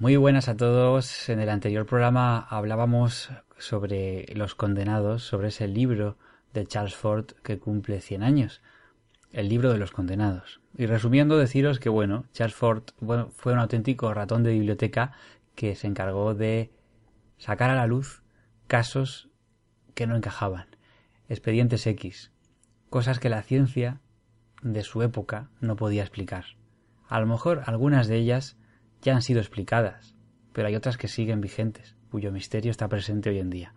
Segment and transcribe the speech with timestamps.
[0.00, 1.28] Muy buenas a todos.
[1.28, 6.16] En el anterior programa hablábamos sobre Los Condenados, sobre ese libro
[6.54, 8.62] de Charles Ford que cumple 100 años.
[9.32, 10.60] El libro de los condenados.
[10.76, 12.84] Y resumiendo, deciros que, bueno, Charles Ford
[13.34, 15.10] fue un auténtico ratón de biblioteca
[15.56, 16.70] que se encargó de
[17.36, 18.22] sacar a la luz
[18.68, 19.30] casos
[19.94, 20.68] que no encajaban
[21.28, 22.30] expedientes X,
[22.88, 24.00] cosas que la ciencia
[24.62, 26.44] de su época no podía explicar.
[27.08, 28.56] A lo mejor algunas de ellas
[29.02, 30.14] ya han sido explicadas,
[30.52, 33.74] pero hay otras que siguen vigentes, cuyo misterio está presente hoy en día.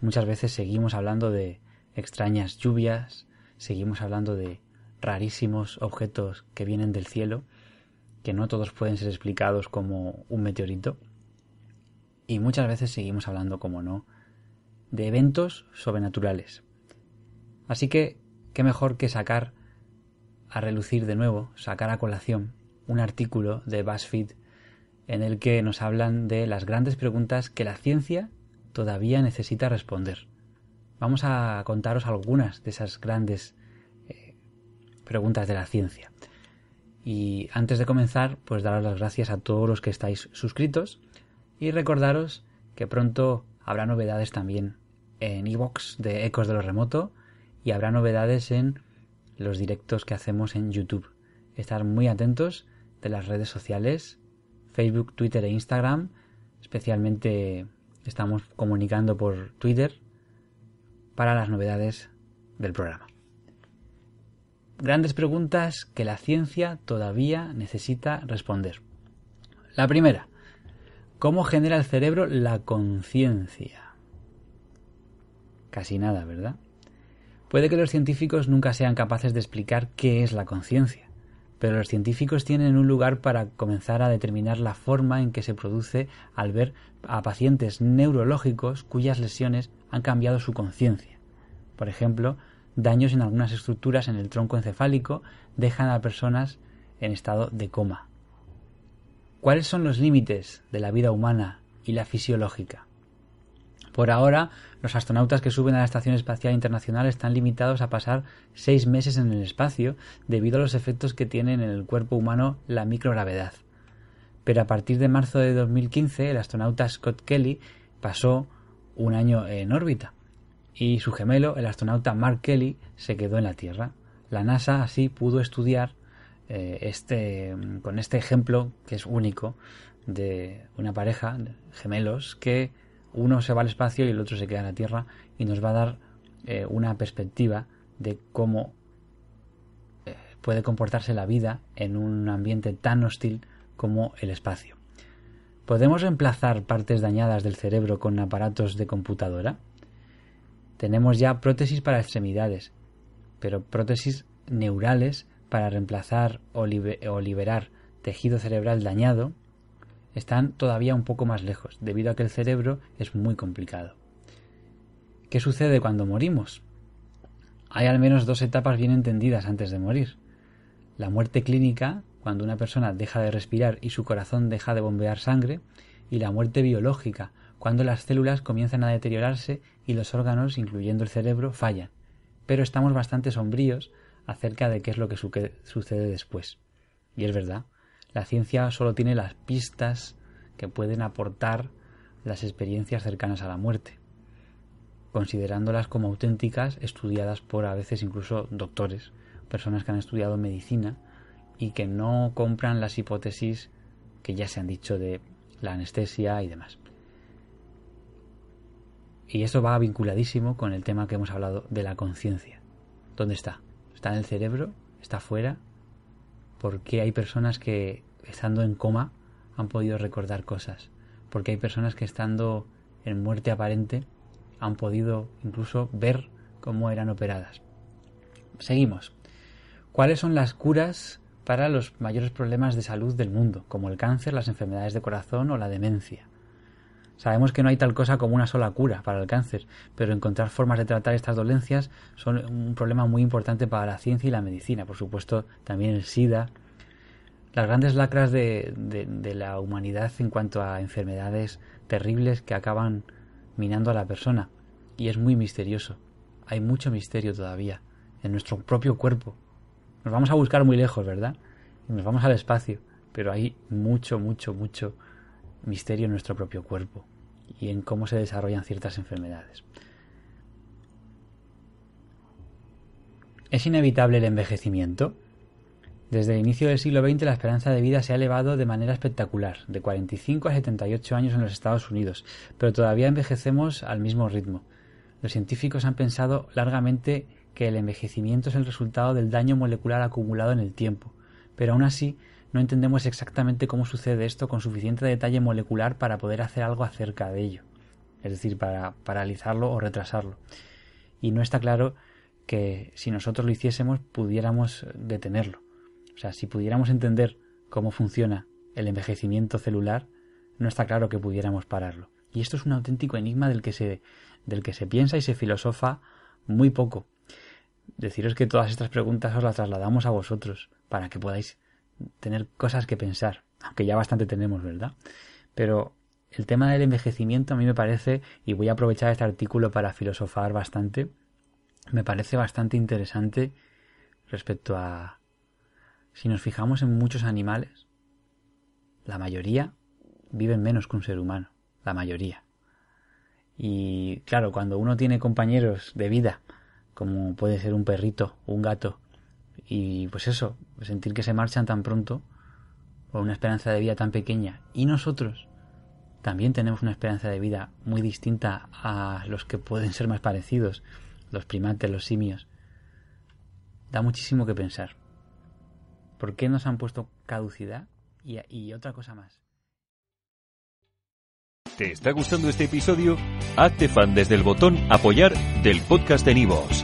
[0.00, 1.60] Muchas veces seguimos hablando de
[1.94, 4.60] extrañas lluvias, seguimos hablando de
[5.00, 7.44] rarísimos objetos que vienen del cielo,
[8.22, 10.98] que no todos pueden ser explicados como un meteorito,
[12.26, 14.06] y muchas veces seguimos hablando, como no,
[14.90, 16.62] de eventos sobrenaturales.
[17.68, 18.18] Así que,
[18.52, 19.52] qué mejor que sacar
[20.48, 22.54] a relucir de nuevo, sacar a colación,
[22.86, 24.32] un artículo de BuzzFeed
[25.06, 28.30] en el que nos hablan de las grandes preguntas que la ciencia
[28.72, 30.26] todavía necesita responder.
[30.98, 33.54] Vamos a contaros algunas de esas grandes
[34.08, 34.34] eh,
[35.04, 36.10] preguntas de la ciencia.
[37.04, 41.00] Y antes de comenzar, pues daros las gracias a todos los que estáis suscritos
[41.60, 44.76] y recordaros que pronto habrá novedades también
[45.20, 47.12] en iVoox de Ecos de lo Remoto
[47.62, 48.80] y habrá novedades en
[49.36, 51.08] los directos que hacemos en YouTube.
[51.56, 52.66] Estar muy atentos
[53.02, 54.18] de las redes sociales,
[54.74, 56.10] Facebook, Twitter e Instagram.
[56.60, 57.66] Especialmente
[58.04, 59.94] estamos comunicando por Twitter
[61.14, 62.10] para las novedades
[62.58, 63.06] del programa.
[64.78, 68.82] Grandes preguntas que la ciencia todavía necesita responder.
[69.76, 70.28] La primera,
[71.18, 73.94] ¿cómo genera el cerebro la conciencia?
[75.70, 76.56] Casi nada, ¿verdad?
[77.48, 81.03] Puede que los científicos nunca sean capaces de explicar qué es la conciencia,
[81.64, 85.54] pero los científicos tienen un lugar para comenzar a determinar la forma en que se
[85.54, 86.74] produce al ver
[87.08, 91.18] a pacientes neurológicos cuyas lesiones han cambiado su conciencia.
[91.76, 92.36] Por ejemplo,
[92.76, 95.22] daños en algunas estructuras en el tronco encefálico
[95.56, 96.58] dejan a personas
[97.00, 98.08] en estado de coma.
[99.40, 102.86] ¿Cuáles son los límites de la vida humana y la fisiológica?
[103.94, 104.50] Por ahora,
[104.82, 109.18] los astronautas que suben a la Estación Espacial Internacional están limitados a pasar seis meses
[109.18, 109.94] en el espacio
[110.26, 113.52] debido a los efectos que tiene en el cuerpo humano la microgravedad.
[114.42, 117.60] Pero a partir de marzo de 2015, el astronauta Scott Kelly
[118.00, 118.48] pasó
[118.96, 120.12] un año en órbita
[120.74, 123.92] y su gemelo, el astronauta Mark Kelly, se quedó en la Tierra.
[124.28, 125.92] La NASA así pudo estudiar
[126.48, 129.54] eh, este, con este ejemplo que es único
[130.08, 131.38] de una pareja
[131.70, 132.72] gemelos que
[133.14, 135.06] uno se va al espacio y el otro se queda en la Tierra
[135.38, 135.98] y nos va a dar
[136.46, 137.66] eh, una perspectiva
[137.98, 138.72] de cómo
[140.04, 144.76] eh, puede comportarse la vida en un ambiente tan hostil como el espacio.
[145.64, 149.56] ¿Podemos reemplazar partes dañadas del cerebro con aparatos de computadora?
[150.76, 152.72] Tenemos ya prótesis para extremidades,
[153.40, 157.70] pero prótesis neurales para reemplazar o liberar
[158.02, 159.32] tejido cerebral dañado
[160.14, 163.94] están todavía un poco más lejos, debido a que el cerebro es muy complicado.
[165.30, 166.62] ¿Qué sucede cuando morimos?
[167.68, 170.16] Hay al menos dos etapas bien entendidas antes de morir.
[170.96, 175.18] La muerte clínica, cuando una persona deja de respirar y su corazón deja de bombear
[175.18, 175.60] sangre,
[176.10, 181.10] y la muerte biológica, cuando las células comienzan a deteriorarse y los órganos, incluyendo el
[181.10, 181.90] cerebro, fallan.
[182.46, 183.90] Pero estamos bastante sombríos
[184.26, 186.58] acerca de qué es lo que sucede después.
[187.16, 187.64] Y es verdad,
[188.14, 190.16] la ciencia solo tiene las pistas
[190.56, 191.68] que pueden aportar
[192.24, 193.98] las experiencias cercanas a la muerte,
[195.12, 199.12] considerándolas como auténticas, estudiadas por a veces incluso doctores,
[199.48, 200.96] personas que han estudiado medicina
[201.58, 203.70] y que no compran las hipótesis
[204.22, 205.20] que ya se han dicho de
[205.60, 206.78] la anestesia y demás.
[209.28, 212.60] Y eso va vinculadísimo con el tema que hemos hablado de la conciencia.
[213.16, 213.60] ¿Dónde está?
[213.94, 214.72] ¿Está en el cerebro?
[215.02, 215.56] ¿Está fuera?
[216.64, 219.12] Por qué hay personas que estando en coma
[219.54, 220.88] han podido recordar cosas,
[221.28, 222.66] porque hay personas que estando
[223.04, 224.04] en muerte aparente
[224.60, 226.30] han podido incluso ver
[226.62, 227.60] cómo eran operadas.
[228.60, 229.12] Seguimos.
[229.92, 234.32] ¿Cuáles son las curas para los mayores problemas de salud del mundo, como el cáncer,
[234.32, 236.28] las enfermedades de corazón o la demencia.
[237.16, 240.50] Sabemos que no hay tal cosa como una sola cura para el cáncer, pero encontrar
[240.50, 244.42] formas de tratar estas dolencias son un problema muy importante para la ciencia y la
[244.42, 244.84] medicina.
[244.84, 246.50] Por supuesto, también el SIDA.
[247.52, 253.04] Las grandes lacras de, de la humanidad en cuanto a enfermedades terribles que acaban
[253.56, 254.48] minando a la persona.
[254.96, 255.96] Y es muy misterioso.
[256.46, 257.80] Hay mucho misterio todavía
[258.24, 259.36] en nuestro propio cuerpo.
[260.04, 261.36] Nos vamos a buscar muy lejos, ¿verdad?
[261.88, 262.80] Y nos vamos al espacio,
[263.12, 264.94] pero hay mucho, mucho, mucho
[265.66, 267.04] misterio en nuestro propio cuerpo
[267.60, 269.64] y en cómo se desarrollan ciertas enfermedades.
[273.50, 275.14] ¿Es inevitable el envejecimiento?
[276.10, 278.92] Desde el inicio del siglo XX la esperanza de vida se ha elevado de manera
[278.92, 282.24] espectacular, de 45 a 78 años en los Estados Unidos,
[282.58, 284.62] pero todavía envejecemos al mismo ritmo.
[285.22, 290.52] Los científicos han pensado largamente que el envejecimiento es el resultado del daño molecular acumulado
[290.52, 291.12] en el tiempo,
[291.56, 292.16] pero aún así
[292.54, 297.32] no entendemos exactamente cómo sucede esto con suficiente detalle molecular para poder hacer algo acerca
[297.32, 297.62] de ello,
[298.22, 300.36] es decir, para paralizarlo o retrasarlo.
[301.20, 301.96] Y no está claro
[302.46, 305.62] que si nosotros lo hiciésemos pudiéramos detenerlo.
[306.14, 307.38] O sea, si pudiéramos entender
[307.70, 308.46] cómo funciona
[308.76, 310.06] el envejecimiento celular,
[310.56, 312.12] no está claro que pudiéramos pararlo.
[312.32, 314.00] Y esto es un auténtico enigma del que se,
[314.46, 316.02] del que se piensa y se filosofa
[316.46, 317.08] muy poco.
[317.96, 321.58] Deciros que todas estas preguntas os las trasladamos a vosotros para que podáis
[322.20, 324.92] tener cosas que pensar, aunque ya bastante tenemos, ¿verdad?
[325.54, 325.94] Pero
[326.30, 329.92] el tema del envejecimiento a mí me parece, y voy a aprovechar este artículo para
[329.92, 331.08] filosofar bastante,
[331.92, 333.52] me parece bastante interesante
[334.28, 335.20] respecto a
[336.12, 337.86] si nos fijamos en muchos animales,
[339.04, 339.74] la mayoría
[340.30, 341.50] viven menos que un ser humano,
[341.84, 342.44] la mayoría.
[343.56, 346.40] Y claro, cuando uno tiene compañeros de vida,
[346.94, 348.98] como puede ser un perrito, un gato,
[349.66, 352.22] y pues eso, sentir que se marchan tan pronto,
[353.12, 355.46] con una esperanza de vida tan pequeña, y nosotros
[356.22, 360.82] también tenemos una esperanza de vida muy distinta a los que pueden ser más parecidos,
[361.30, 362.46] los primates, los simios,
[363.90, 364.96] da muchísimo que pensar.
[366.18, 367.86] ¿Por qué nos han puesto caducidad?
[368.24, 369.40] Y, y otra cosa más.
[371.76, 373.16] ¿Te está gustando este episodio?
[373.56, 376.83] Hazte fan desde el botón apoyar del podcast de Nivos.